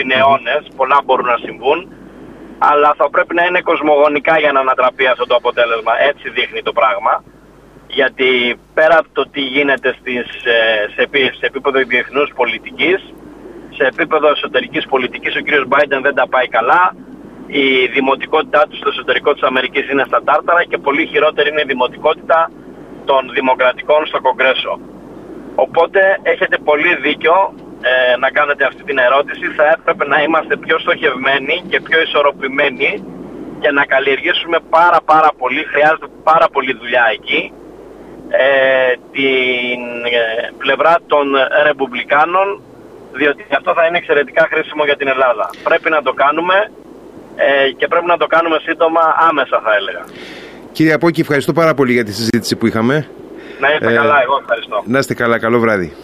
είναι 0.00 0.14
αιώνες, 0.14 0.62
πολλά 0.76 0.98
μπορούν 1.04 1.26
να 1.26 1.36
συμβούν, 1.36 1.92
αλλά 2.58 2.94
θα 2.96 3.10
πρέπει 3.10 3.34
να 3.34 3.44
είναι 3.44 3.60
κοσμογονικά 3.60 4.38
για 4.38 4.52
να 4.52 4.60
ανατραπεί 4.60 5.06
αυτό 5.06 5.26
το 5.26 5.34
αποτέλεσμα. 5.34 5.92
Έτσι 6.10 6.30
δείχνει 6.30 6.62
το 6.62 6.72
πράγμα. 6.72 7.24
Γιατί 7.86 8.58
πέρα 8.74 8.98
από 8.98 9.08
το 9.12 9.22
τι 9.32 9.40
γίνεται 9.40 9.96
στις, 10.00 10.26
ε, 10.44 10.88
σε, 10.94 11.08
σε 11.38 11.46
επίπεδο 11.46 11.78
διεθνούς 11.78 12.32
πολιτικής, 12.34 13.14
σε 13.76 13.84
επίπεδο 13.92 14.28
εσωτερικής 14.28 14.86
πολιτικής 14.86 15.36
ο 15.36 15.40
κύριος 15.40 15.66
Biden 15.72 16.00
δεν 16.02 16.14
τα 16.14 16.28
πάει 16.28 16.48
καλά. 16.48 16.94
Η 17.46 17.86
δημοτικότητά 17.86 18.62
του 18.68 18.76
στο 18.76 18.88
εσωτερικό 18.88 19.32
της 19.32 19.42
Αμερικής 19.42 19.90
είναι 19.90 20.04
στα 20.06 20.22
τάρταρα 20.24 20.64
και 20.64 20.78
πολύ 20.78 21.06
χειρότερη 21.06 21.48
είναι 21.48 21.60
η 21.60 21.70
δημοτικότητα 21.72 22.50
των 23.04 23.30
δημοκρατικών 23.32 24.06
στο 24.06 24.20
Κογκρέσο. 24.20 24.78
Οπότε 25.54 26.00
έχετε 26.22 26.56
πολύ 26.58 26.96
δίκιο 26.96 27.54
ε, 27.82 28.16
να 28.16 28.30
κάνετε 28.30 28.64
αυτή 28.64 28.82
την 28.82 28.98
ερώτηση. 28.98 29.46
Θα 29.56 29.66
έπρεπε 29.76 30.04
να 30.06 30.22
είμαστε 30.22 30.56
πιο 30.56 30.78
στοχευμένοι 30.78 31.62
και 31.68 31.80
πιο 31.80 32.00
ισορροπημένοι 32.00 33.04
και 33.60 33.70
να 33.70 33.84
καλλιεργήσουμε 33.84 34.58
πάρα 34.70 34.98
πάρα 35.04 35.30
πολύ, 35.38 35.62
χρειάζεται 35.64 36.08
πάρα 36.22 36.46
πολύ 36.52 36.72
δουλειά 36.80 37.04
εκεί, 37.12 37.52
ε, 38.28 38.92
την 39.12 39.80
ε, 40.04 40.50
πλευρά 40.58 40.94
των 41.06 41.26
Ρεπουμπλικάνων 41.64 42.62
διότι 43.18 43.46
αυτό 43.58 43.74
θα 43.74 43.86
είναι 43.86 43.98
εξαιρετικά 43.98 44.48
χρήσιμο 44.50 44.84
για 44.84 44.96
την 44.96 45.08
Ελλάδα. 45.08 45.50
Πρέπει 45.62 45.90
να 45.90 46.02
το 46.02 46.12
κάνουμε 46.12 46.70
ε, 47.36 47.70
και 47.78 47.86
πρέπει 47.88 48.06
να 48.06 48.16
το 48.16 48.26
κάνουμε 48.26 48.58
σύντομα 48.62 49.00
άμεσα 49.28 49.60
θα 49.64 49.74
έλεγα. 49.74 50.04
Κύριε 50.72 50.92
Απόκη, 50.92 51.20
ευχαριστώ 51.20 51.52
πάρα 51.52 51.74
πολύ 51.74 51.92
για 51.92 52.04
τη 52.04 52.12
συζήτηση 52.12 52.56
που 52.56 52.66
είχαμε. 52.66 53.08
Να 53.60 53.72
είστε 53.72 53.92
ε, 53.92 53.94
καλά, 53.94 54.22
εγώ 54.22 54.38
ευχαριστώ. 54.40 54.82
Να 54.86 54.98
είστε 54.98 55.14
καλά, 55.14 55.38
καλό 55.38 55.58
βράδυ. 55.58 55.96